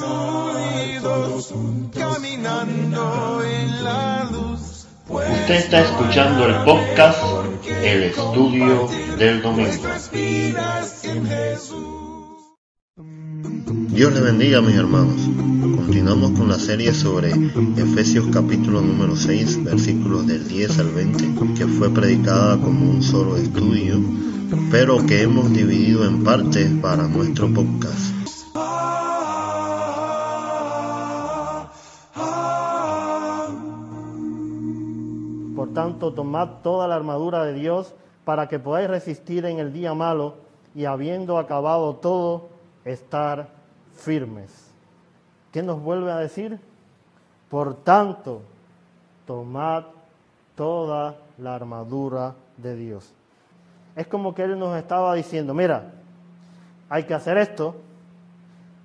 reunidos, 0.00 1.54
caminando 1.92 3.42
en 3.44 3.84
la 3.84 4.28
luz. 4.30 4.86
Usted 5.08 5.54
está 5.54 5.80
escuchando 5.80 6.46
el 6.46 6.54
podcast 6.64 7.18
El 7.82 8.04
Estudio 8.04 8.88
del 9.18 9.42
Domingo. 9.42 9.70
Dios 13.88 14.12
le 14.12 14.20
bendiga 14.20 14.60
mis 14.60 14.74
hermanos. 14.76 15.20
Continuamos 15.76 16.32
con 16.32 16.48
la 16.48 16.58
serie 16.58 16.92
sobre 16.94 17.30
Efesios 17.76 18.26
capítulo 18.32 18.80
número 18.80 19.14
6 19.16 19.64
versículos 19.64 20.26
del 20.26 20.48
10 20.48 20.78
al 20.78 20.90
20 20.90 21.54
que 21.54 21.66
fue 21.66 21.90
predicada 21.90 22.58
como 22.58 22.90
un 22.90 23.02
solo 23.02 23.36
estudio 23.36 24.00
pero 24.70 25.04
que 25.06 25.22
hemos 25.22 25.52
dividido 25.52 26.06
en 26.06 26.24
partes 26.24 26.70
para 26.80 27.06
nuestro 27.06 27.52
podcast. 27.52 28.13
Tanto, 35.84 36.12
tomad 36.12 36.62
toda 36.62 36.88
la 36.88 36.94
armadura 36.94 37.44
de 37.44 37.52
Dios 37.52 37.94
para 38.24 38.48
que 38.48 38.58
podáis 38.58 38.88
resistir 38.88 39.44
en 39.44 39.58
el 39.58 39.72
día 39.72 39.92
malo 39.94 40.36
y 40.74 40.86
habiendo 40.86 41.38
acabado 41.38 41.96
todo, 41.96 42.48
estar 42.84 43.48
firmes. 43.96 44.72
¿Qué 45.52 45.62
nos 45.62 45.80
vuelve 45.80 46.10
a 46.10 46.16
decir? 46.16 46.58
Por 47.50 47.74
tanto, 47.74 48.42
tomad 49.26 49.84
toda 50.56 51.16
la 51.38 51.54
armadura 51.54 52.34
de 52.56 52.76
Dios. 52.76 53.12
Es 53.94 54.06
como 54.06 54.34
que 54.34 54.42
Él 54.42 54.58
nos 54.58 54.76
estaba 54.76 55.14
diciendo, 55.14 55.54
mira, 55.54 55.92
hay 56.88 57.04
que 57.04 57.14
hacer 57.14 57.38
esto 57.38 57.76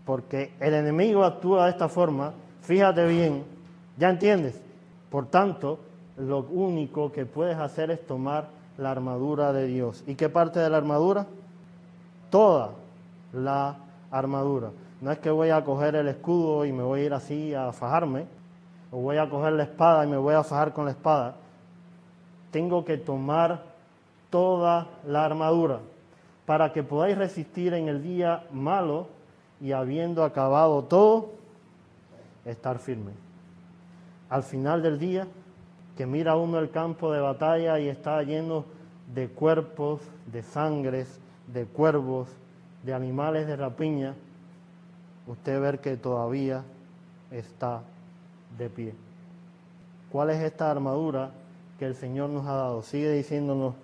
porque 0.05 0.53
el 0.59 0.73
enemigo 0.73 1.23
actúa 1.23 1.65
de 1.65 1.71
esta 1.71 1.87
forma, 1.87 2.33
fíjate 2.61 3.07
bien, 3.07 3.43
¿ya 3.97 4.09
entiendes? 4.09 4.59
Por 5.09 5.27
tanto, 5.27 5.79
lo 6.19 6.39
único 6.51 7.11
que 7.11 7.25
puedes 7.25 7.57
hacer 7.57 7.91
es 7.91 8.05
tomar 8.05 8.49
la 8.77 8.91
armadura 8.91 9.53
de 9.53 9.67
Dios. 9.67 10.03
¿Y 10.05 10.15
qué 10.15 10.29
parte 10.29 10.59
de 10.59 10.69
la 10.69 10.77
armadura? 10.77 11.25
Toda 12.29 12.71
la 13.33 13.77
armadura. 14.11 14.71
No 15.01 15.11
es 15.11 15.19
que 15.19 15.29
voy 15.29 15.49
a 15.49 15.63
coger 15.63 15.95
el 15.95 16.07
escudo 16.09 16.65
y 16.65 16.73
me 16.73 16.83
voy 16.83 17.01
a 17.01 17.05
ir 17.05 17.13
así 17.13 17.53
a 17.53 17.71
fajarme, 17.71 18.25
o 18.91 18.97
voy 18.97 19.17
a 19.17 19.29
coger 19.29 19.53
la 19.53 19.63
espada 19.63 20.05
y 20.05 20.09
me 20.09 20.17
voy 20.17 20.35
a 20.35 20.43
fajar 20.43 20.73
con 20.73 20.85
la 20.85 20.91
espada. 20.91 21.35
Tengo 22.51 22.83
que 22.83 22.97
tomar 22.97 23.63
toda 24.29 24.87
la 25.05 25.25
armadura 25.25 25.79
para 26.45 26.73
que 26.73 26.83
podáis 26.83 27.17
resistir 27.17 27.73
en 27.73 27.87
el 27.87 28.03
día 28.03 28.43
malo 28.51 29.07
y 29.61 29.71
habiendo 29.71 30.23
acabado 30.23 30.83
todo, 30.83 31.31
estar 32.45 32.79
firme. 32.79 33.11
Al 34.29 34.43
final 34.43 34.81
del 34.81 34.99
día, 34.99 35.27
que 35.99 36.05
mira 36.05 36.37
uno 36.37 36.59
el 36.59 36.71
campo 36.71 37.11
de 37.11 37.19
batalla 37.19 37.77
y 37.77 37.89
está 37.89 38.23
lleno 38.23 38.63
de 39.13 39.27
cuerpos, 39.27 39.99
de 40.31 40.43
sangres, 40.43 41.19
de 41.47 41.65
cuervos, 41.65 42.29
de 42.83 42.93
animales 42.93 43.47
de 43.47 43.57
rapiña, 43.57 44.15
usted 45.27 45.59
ve 45.59 45.77
que 45.79 45.97
todavía 45.97 46.63
está 47.31 47.81
de 48.57 48.69
pie. 48.69 48.93
¿Cuál 50.09 50.29
es 50.29 50.41
esta 50.41 50.71
armadura 50.71 51.31
que 51.77 51.85
el 51.85 51.95
Señor 51.95 52.29
nos 52.29 52.47
ha 52.47 52.53
dado? 52.53 52.81
Sigue 52.81 53.11
diciéndonos, 53.11 53.75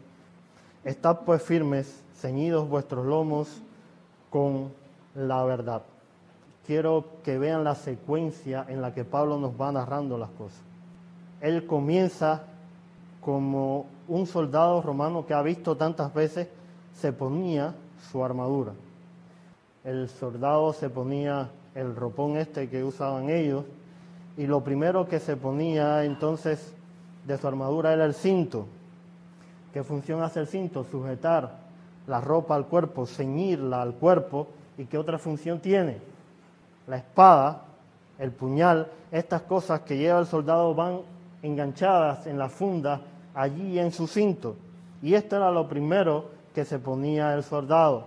estad 0.85 1.19
pues 1.25 1.41
firmes, 1.43 2.01
ceñidos 2.15 2.69
vuestros 2.69 3.05
lomos 3.05 3.61
con 4.29 4.71
la 5.15 5.43
verdad. 5.43 5.81
Quiero 6.65 7.03
que 7.25 7.37
vean 7.37 7.65
la 7.65 7.75
secuencia 7.75 8.65
en 8.69 8.81
la 8.81 8.93
que 8.93 9.03
Pablo 9.03 9.37
nos 9.37 9.59
va 9.59 9.73
narrando 9.73 10.17
las 10.17 10.29
cosas. 10.29 10.74
Él 11.45 11.67
comienza 11.67 12.41
como 13.21 13.85
un 14.07 14.25
soldado 14.25 14.81
romano 14.81 15.27
que 15.27 15.35
ha 15.35 15.43
visto 15.43 15.77
tantas 15.77 16.11
veces, 16.11 16.47
se 16.95 17.13
ponía 17.13 17.75
su 18.11 18.25
armadura. 18.25 18.71
El 19.83 20.09
soldado 20.09 20.73
se 20.73 20.89
ponía 20.89 21.51
el 21.75 21.95
ropón 21.95 22.37
este 22.37 22.67
que 22.67 22.83
usaban 22.83 23.29
ellos 23.29 23.63
y 24.37 24.47
lo 24.47 24.63
primero 24.63 25.07
que 25.07 25.19
se 25.19 25.37
ponía 25.37 26.03
entonces 26.03 26.73
de 27.27 27.37
su 27.37 27.47
armadura 27.47 27.93
era 27.93 28.05
el 28.05 28.15
cinto. 28.15 28.65
¿Qué 29.71 29.83
función 29.83 30.23
hace 30.23 30.39
el 30.39 30.47
cinto? 30.47 30.83
Sujetar 30.89 31.59
la 32.07 32.21
ropa 32.21 32.55
al 32.55 32.65
cuerpo, 32.65 33.05
ceñirla 33.05 33.83
al 33.83 33.93
cuerpo. 33.93 34.47
¿Y 34.79 34.85
qué 34.85 34.97
otra 34.97 35.19
función 35.19 35.59
tiene? 35.59 35.99
La 36.87 36.97
espada, 36.97 37.65
el 38.17 38.31
puñal, 38.31 38.87
estas 39.11 39.43
cosas 39.43 39.81
que 39.81 39.95
lleva 39.95 40.19
el 40.19 40.25
soldado 40.25 40.73
van 40.73 41.01
enganchadas 41.45 42.25
en 42.27 42.37
la 42.37 42.49
funda 42.49 43.01
allí 43.33 43.79
en 43.79 43.91
su 43.91 44.07
cinto. 44.07 44.55
Y 45.01 45.13
esto 45.13 45.35
era 45.35 45.51
lo 45.51 45.67
primero 45.67 46.29
que 46.53 46.65
se 46.65 46.79
ponía 46.79 47.33
el 47.33 47.43
soldado, 47.43 48.05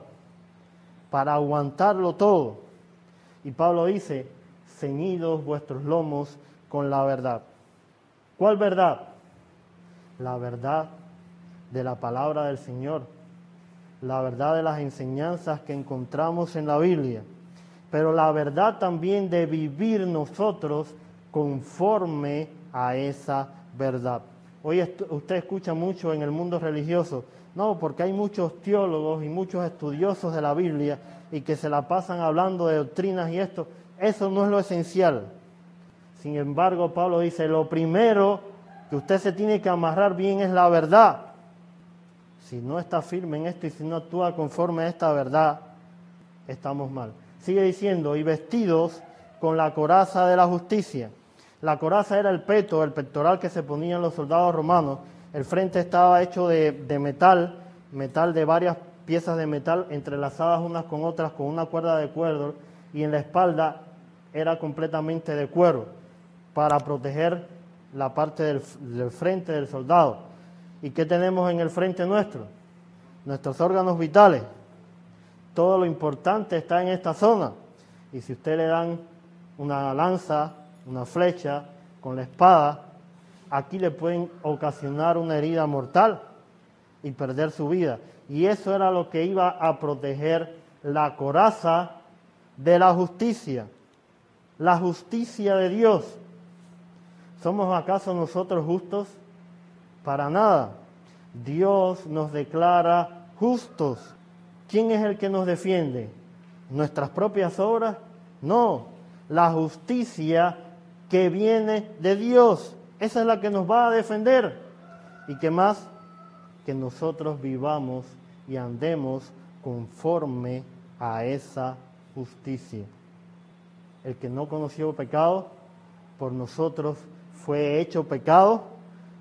para 1.11 1.35
aguantarlo 1.35 2.15
todo. 2.15 2.59
Y 3.45 3.51
Pablo 3.53 3.87
dice, 3.87 4.27
ceñidos 4.79 5.45
vuestros 5.45 5.85
lomos 5.85 6.37
con 6.69 6.91
la 6.91 7.05
verdad. 7.05 7.43
¿Cuál 8.37 8.57
verdad? 8.57 9.01
La 10.19 10.37
verdad 10.37 10.89
de 11.71 11.85
la 11.85 11.97
palabra 11.97 12.45
del 12.45 12.59
Señor, 12.59 13.03
la 14.01 14.23
verdad 14.23 14.57
de 14.57 14.63
las 14.63 14.81
enseñanzas 14.81 15.61
que 15.61 15.75
encontramos 15.75 16.57
en 16.57 16.67
la 16.67 16.79
Biblia, 16.79 17.23
pero 17.91 18.13
la 18.13 18.31
verdad 18.33 18.79
también 18.79 19.29
de 19.31 19.47
vivir 19.47 20.07
nosotros 20.07 20.95
conforme 21.31 22.49
a 22.73 22.97
esa 22.97 23.49
verdad. 23.77 24.23
Hoy 24.63 24.83
usted 25.11 25.37
escucha 25.37 25.75
mucho 25.75 26.13
en 26.13 26.23
el 26.23 26.31
mundo 26.31 26.59
religioso, 26.59 27.25
no, 27.55 27.79
porque 27.79 28.03
hay 28.03 28.13
muchos 28.13 28.61
teólogos 28.61 29.25
y 29.25 29.29
muchos 29.29 29.65
estudiosos 29.65 30.35
de 30.35 30.43
la 30.43 30.55
Biblia 30.55 30.99
y 31.33 31.41
que 31.41 31.57
se 31.57 31.69
la 31.69 31.89
pasan 31.89 32.21
hablando 32.21 32.67
de 32.67 32.77
doctrinas 32.77 33.31
y 33.31 33.39
esto. 33.39 33.67
Eso 33.99 34.31
no 34.31 34.45
es 34.45 34.51
lo 34.51 34.59
esencial. 34.59 35.27
Sin 36.23 36.37
embargo, 36.37 36.93
Pablo 36.93 37.21
dice, 37.21 37.49
lo 37.49 37.69
primero 37.69 38.41
que 38.91 38.97
usted 38.97 39.19
se 39.19 39.33
tiene 39.33 39.61
que 39.61 39.69
amarrar 39.69 40.17
bien 40.17 40.41
es 40.41 40.51
la 40.51 40.69
verdad. 40.69 41.27
Si 42.45 42.57
no 42.57 42.79
está 42.79 43.03
firme 43.03 43.37
en 43.37 43.47
esto 43.47 43.67
y 43.67 43.71
si 43.71 43.85
no 43.85 43.97
actúa 43.97 44.35
conforme 44.35 44.85
a 44.85 44.89
esta 44.89 45.13
verdad, 45.13 45.61
estamos 46.47 46.91
mal. 46.91 47.13
Sigue 47.41 47.63
diciendo, 47.63 48.17
y 48.17 48.23
vestidos 48.23 49.03
con 49.41 49.57
la 49.57 49.75
coraza 49.75 50.27
de 50.27 50.37
la 50.37 50.47
justicia. 50.47 51.11
La 51.61 51.79
coraza 51.79 52.19
era 52.19 52.31
el 52.31 52.43
peto, 52.43 52.85
el 52.85 52.93
pectoral 52.93 53.41
que 53.41 53.49
se 53.49 53.65
ponían 53.65 54.01
los 54.01 54.15
soldados 54.15 54.55
romanos. 54.55 55.01
El 55.33 55.45
frente 55.45 55.81
estaba 55.81 56.23
hecho 56.23 56.47
de, 56.47 56.99
metal, 57.01 57.59
metal 57.91 58.33
de 58.33 58.45
varias 58.45 58.77
piezas 59.05 59.37
de 59.37 59.47
metal 59.47 59.87
entrelazadas 59.91 60.61
unas 60.61 60.85
con 60.85 61.05
otras 61.05 61.33
con 61.33 61.47
una 61.47 61.67
cuerda 61.67 61.97
de 61.97 62.09
cuerdo 62.11 62.55
y 62.93 63.03
en 63.03 63.11
la 63.11 63.19
espalda 63.19 63.81
era 64.33 64.59
completamente 64.59 65.35
de 65.35 65.49
cuero 65.49 65.87
para 66.55 66.79
proteger 66.79 67.47
la 67.95 68.15
parte 68.15 68.43
del, 68.45 68.63
del, 68.81 69.11
frente 69.11 69.51
del 69.53 69.67
soldado. 69.67 70.19
¿Y 70.81 70.91
qué 70.91 71.07
tenemos 71.07 71.51
en 71.51 71.59
el 71.59 71.71
frente 71.71 72.07
nuestro? 72.07 72.47
Nuestros 73.25 73.61
órganos 73.61 73.99
vitales. 73.99 74.43
Todo 75.55 75.79
lo 75.79 75.87
importante 75.87 76.57
está 76.57 76.83
en 76.83 76.89
esta 76.89 77.15
zona. 77.15 77.53
Y 78.13 78.21
si 78.21 78.35
usted 78.35 78.57
le 78.57 78.67
dan 78.67 79.01
una 79.57 79.93
lanza, 79.93 80.53
una 80.89 81.05
flecha 81.05 81.65
con 82.01 82.17
la 82.17 82.23
espada, 82.23 82.87
aquí 83.51 83.79
le 83.79 83.91
pueden 83.91 84.31
ocasionar 84.43 85.19
una 85.19 85.37
herida 85.37 85.67
mortal 85.67 86.23
y 87.03 87.11
perder 87.11 87.51
su 87.51 87.69
vida. 87.69 87.99
Y 88.29 88.47
eso 88.47 88.75
era 88.75 88.91
lo 88.91 89.11
que 89.11 89.25
iba 89.25 89.51
a 89.51 89.79
proteger 89.79 90.57
la 90.83 91.15
coraza 91.17 91.93
de 92.57 92.79
la 92.79 92.95
justicia, 92.95 93.67
la 94.59 94.79
justicia 94.79 95.57
de 95.57 95.69
Dios. 95.69 96.05
¿Somos 97.43 97.75
acaso 97.77 98.15
nosotros 98.15 98.65
justos? 98.65 99.09
Para 100.05 100.31
nada. 100.31 100.71
Dios 101.45 102.07
nos 102.07 102.33
declara 102.33 103.27
justos. 103.39 103.99
¿Quién 104.69 104.91
es 104.91 105.05
el 105.05 105.19
que 105.19 105.29
nos 105.29 105.47
defiende? 105.47 106.11
¿Nuestras 106.71 107.11
propias 107.11 107.59
obras? 107.61 107.97
No, 108.41 108.87
la 109.29 109.51
justicia 109.53 110.57
que 111.09 111.29
viene 111.29 111.89
de 112.01 112.17
Dios. 112.17 112.75
Esa 113.01 113.21
es 113.21 113.27
la 113.27 113.41
que 113.41 113.51
nos 113.51 113.71
va 113.71 113.89
a 113.89 113.91
defender. 113.91 114.59
¿Y 115.29 115.39
qué 115.39 115.51
más? 115.51 115.87
Que 116.67 116.75
nosotros 116.75 117.41
vivamos 117.41 118.07
y 118.47 118.57
andemos 118.57 119.31
conforme 119.63 120.63
a 120.99 121.25
esa 121.25 121.77
justicia. 122.15 122.85
El 124.05 124.17
que 124.17 124.29
no 124.29 124.49
conoció 124.49 124.95
pecado, 124.95 125.49
por 126.19 126.33
nosotros 126.33 126.99
fue 127.35 127.81
hecho 127.81 128.05
pecado 128.05 128.63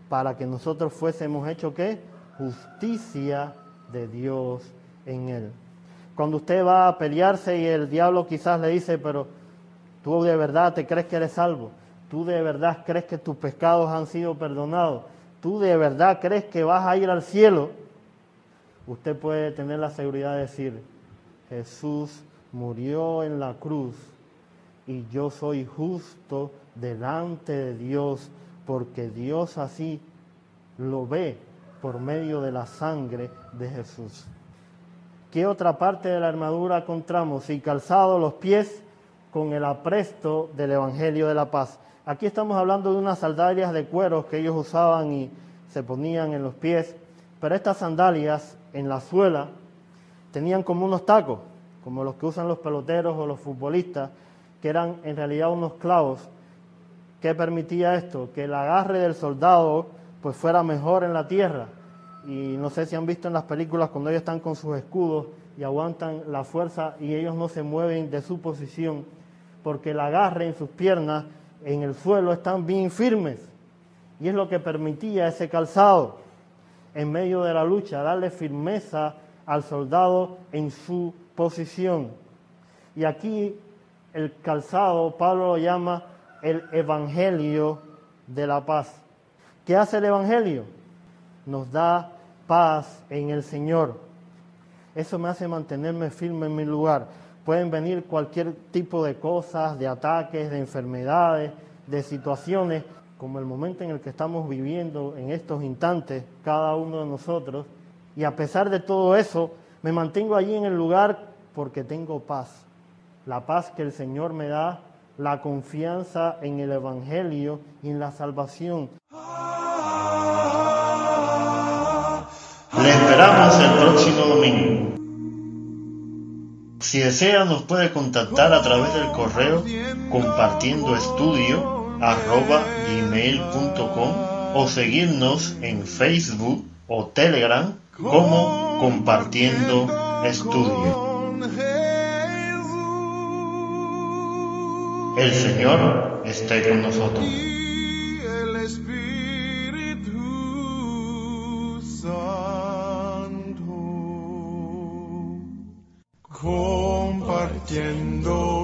para 0.09 0.35
que 0.35 0.45
nosotros 0.45 0.93
fuésemos 0.93 1.47
hecho 1.47 1.73
qué? 1.73 1.99
Justicia 2.37 3.53
de 3.91 4.07
Dios 4.07 4.63
en 5.05 5.29
él. 5.29 5.51
Cuando 6.15 6.37
usted 6.37 6.65
va 6.65 6.87
a 6.87 6.97
pelearse 6.97 7.59
y 7.59 7.65
el 7.65 7.89
diablo 7.89 8.25
quizás 8.25 8.59
le 8.59 8.69
dice, 8.69 8.97
pero 8.97 9.27
tú 10.07 10.24
de 10.24 10.38
verdad 10.38 10.74
te 10.74 10.88
crees 10.88 11.07
que 11.07 11.18
eres 11.18 11.33
salvo, 11.33 11.69
tú 12.09 12.24
de 12.24 12.42
verdad 12.42 12.86
crees 12.86 13.04
que 13.04 13.18
tus 13.18 13.36
pecados 13.36 13.89
han 13.89 14.07
sido 14.07 14.36
perdonados, 14.36 15.04
tú 15.42 15.59
de 15.59 15.75
verdad 15.75 16.19
crees 16.21 16.45
que 16.45 16.63
vas 16.63 16.88
a 16.88 16.95
ir 16.95 17.09
al 17.09 17.21
cielo, 17.21 17.71
usted 18.88 19.18
puede 19.18 19.51
tener 19.51 19.80
la 19.80 19.89
seguridad 19.89 20.36
de 20.36 20.44
decir, 20.44 20.81
Jesús 21.50 22.24
murió 22.54 23.21
en 23.24 23.38
la 23.38 23.56
cruz 23.56 23.95
y 24.88 25.06
yo 25.09 25.30
soy 25.30 25.65
justo 25.65 26.51
delante 26.75 27.51
de 27.51 27.77
Dios 27.77 28.30
porque 28.65 29.09
Dios 29.09 29.57
así 29.57 30.00
lo 30.77 31.06
ve 31.06 31.38
por 31.81 32.00
medio 32.00 32.39
de 32.39 32.54
la 32.54 32.65
sangre 32.65 33.30
de 33.51 33.68
Jesús. 33.68 34.24
¿Qué 35.33 35.45
otra 35.45 35.77
parte 35.77 36.07
de 36.07 36.21
la 36.21 36.30
armadura 36.30 36.77
encontramos? 36.77 37.50
Y 37.50 37.59
calzado 37.59 38.19
los 38.19 38.36
pies 38.36 38.86
con 39.37 39.53
el 39.53 39.65
apresto 39.65 40.49
del 40.57 40.71
Evangelio 40.71 41.27
de 41.27 41.35
la 41.35 41.51
Paz. 41.51 41.77
Aquí 42.07 42.25
estamos 42.25 42.57
hablando 42.57 42.91
de 42.91 42.97
unas 42.97 43.19
sandalias 43.19 43.71
de 43.71 43.85
cuero 43.85 44.27
que 44.27 44.39
ellos 44.39 44.55
usaban 44.55 45.13
y 45.13 45.29
se 45.69 45.83
ponían 45.83 46.33
en 46.33 46.41
los 46.41 46.55
pies, 46.55 46.95
pero 47.39 47.53
estas 47.53 47.77
sandalias 47.77 48.57
en 48.73 48.89
la 48.89 48.99
suela 48.99 49.49
tenían 50.31 50.63
como 50.63 50.87
unos 50.87 51.05
tacos, 51.05 51.37
como 51.83 52.03
los 52.03 52.15
que 52.15 52.25
usan 52.25 52.47
los 52.47 52.57
peloteros 52.57 53.15
o 53.15 53.27
los 53.27 53.39
futbolistas, 53.39 54.09
que 54.59 54.69
eran 54.69 54.95
en 55.03 55.15
realidad 55.15 55.51
unos 55.51 55.73
clavos. 55.73 56.27
¿Qué 57.21 57.35
permitía 57.35 57.93
esto? 57.93 58.29
Que 58.33 58.45
el 58.45 58.55
agarre 58.55 58.97
del 58.97 59.13
soldado 59.13 59.85
pues 60.19 60.35
fuera 60.35 60.63
mejor 60.63 61.03
en 61.03 61.13
la 61.13 61.27
tierra. 61.27 61.67
Y 62.25 62.57
no 62.57 62.71
sé 62.71 62.87
si 62.87 62.95
han 62.95 63.05
visto 63.05 63.27
en 63.27 63.35
las 63.35 63.43
películas 63.43 63.91
cuando 63.91 64.09
ellos 64.09 64.21
están 64.21 64.39
con 64.39 64.55
sus 64.55 64.75
escudos 64.77 65.27
y 65.59 65.63
aguantan 65.63 66.23
la 66.31 66.43
fuerza 66.43 66.95
y 66.99 67.13
ellos 67.13 67.35
no 67.35 67.49
se 67.49 67.61
mueven 67.63 68.11
de 68.11 68.23
su 68.23 68.39
posición, 68.39 69.05
porque 69.67 69.91
el 69.91 69.99
agarre 69.99 70.47
en 70.47 70.55
sus 70.55 70.69
piernas 70.69 71.25
en 71.65 71.83
el 71.83 71.93
suelo 71.93 72.31
están 72.31 72.65
bien 72.65 72.89
firmes. 72.89 73.37
Y 74.17 74.29
es 74.29 74.33
lo 74.33 74.47
que 74.47 74.61
permitía 74.61 75.27
ese 75.27 75.49
calzado 75.49 76.19
en 76.95 77.11
medio 77.11 77.43
de 77.43 77.53
la 77.53 77.65
lucha, 77.65 78.01
darle 78.01 78.29
firmeza 78.29 79.15
al 79.45 79.63
soldado 79.63 80.37
en 80.53 80.71
su 80.71 81.13
posición. 81.35 82.11
Y 82.95 83.03
aquí 83.03 83.59
el 84.13 84.35
calzado, 84.41 85.17
Pablo 85.17 85.47
lo 85.47 85.57
llama 85.57 86.05
el 86.41 86.63
Evangelio 86.71 87.79
de 88.25 88.47
la 88.47 88.65
paz. 88.65 88.95
¿Qué 89.65 89.75
hace 89.75 89.97
el 89.97 90.05
Evangelio? 90.05 90.63
Nos 91.45 91.69
da 91.69 92.13
paz 92.47 93.03
en 93.09 93.31
el 93.31 93.43
Señor. 93.43 93.99
Eso 94.95 95.19
me 95.19 95.27
hace 95.27 95.45
mantenerme 95.45 96.09
firme 96.09 96.45
en 96.45 96.55
mi 96.55 96.63
lugar. 96.63 97.07
Pueden 97.47 97.71
venir 97.71 98.03
cualquier 98.03 98.51
tipo 98.71 99.05
de 99.05 99.15
cosas, 99.15 99.79
de 99.79 99.88
ataques, 99.88 100.51
de 100.51 100.59
enfermedades, 100.59 101.53
de 101.88 102.03
situaciones, 102.03 102.83
como 103.17 103.39
el 103.39 103.45
momento 103.45 103.85
en 103.85 103.91
el 103.91 104.01
que 104.01 104.09
estamos 104.09 104.49
viviendo 104.49 105.15
en 105.15 105.31
estos 105.31 105.63
instantes, 105.63 106.25
cada 106.44 106.75
uno 106.75 106.99
de 106.99 107.05
nosotros. 107.05 107.65
Y 108.17 108.25
a 108.25 108.35
pesar 108.35 108.69
de 108.69 108.81
todo 108.81 109.15
eso, 109.15 109.51
me 109.81 109.94
mantengo 109.94 110.35
allí 110.35 110.55
en 110.55 110.65
el 110.65 110.75
lugar 110.75 111.29
porque 111.55 111.85
tengo 111.85 112.19
paz. 112.19 112.65
La 113.25 113.45
paz 113.45 113.71
que 113.71 113.83
el 113.83 113.94
Señor 113.94 114.33
me 114.33 114.49
da, 114.49 114.81
la 115.17 115.41
confianza 115.41 116.39
en 116.41 116.59
el 116.59 116.73
Evangelio 116.73 117.61
y 117.81 117.91
en 117.91 117.99
la 118.01 118.11
salvación. 118.11 118.89
Le 122.83 122.89
esperamos 122.89 123.59
el 123.61 123.79
próximo 123.79 124.35
domingo. 124.35 124.96
Si 126.87 126.99
desea 126.99 127.43
nos 127.43 127.63
puede 127.63 127.91
contactar 127.91 128.53
a 128.53 128.61
través 128.61 128.93
del 128.93 129.11
correo 129.11 129.61
compartiendo 130.09 130.95
estudio 130.95 131.97
arroba 131.99 132.63
gmail.com 132.87 134.55
o 134.55 134.67
seguirnos 134.69 135.57
en 135.61 135.85
Facebook 135.85 136.63
o 136.87 137.07
Telegram 137.07 137.73
como 137.91 138.77
compartiendo 138.79 140.23
estudio. 140.23 141.35
El 145.17 145.33
Señor 145.33 146.21
esté 146.23 146.69
con 146.69 146.83
nosotros. 146.83 147.56
Compartiendo 157.67 157.91
el 157.91 158.56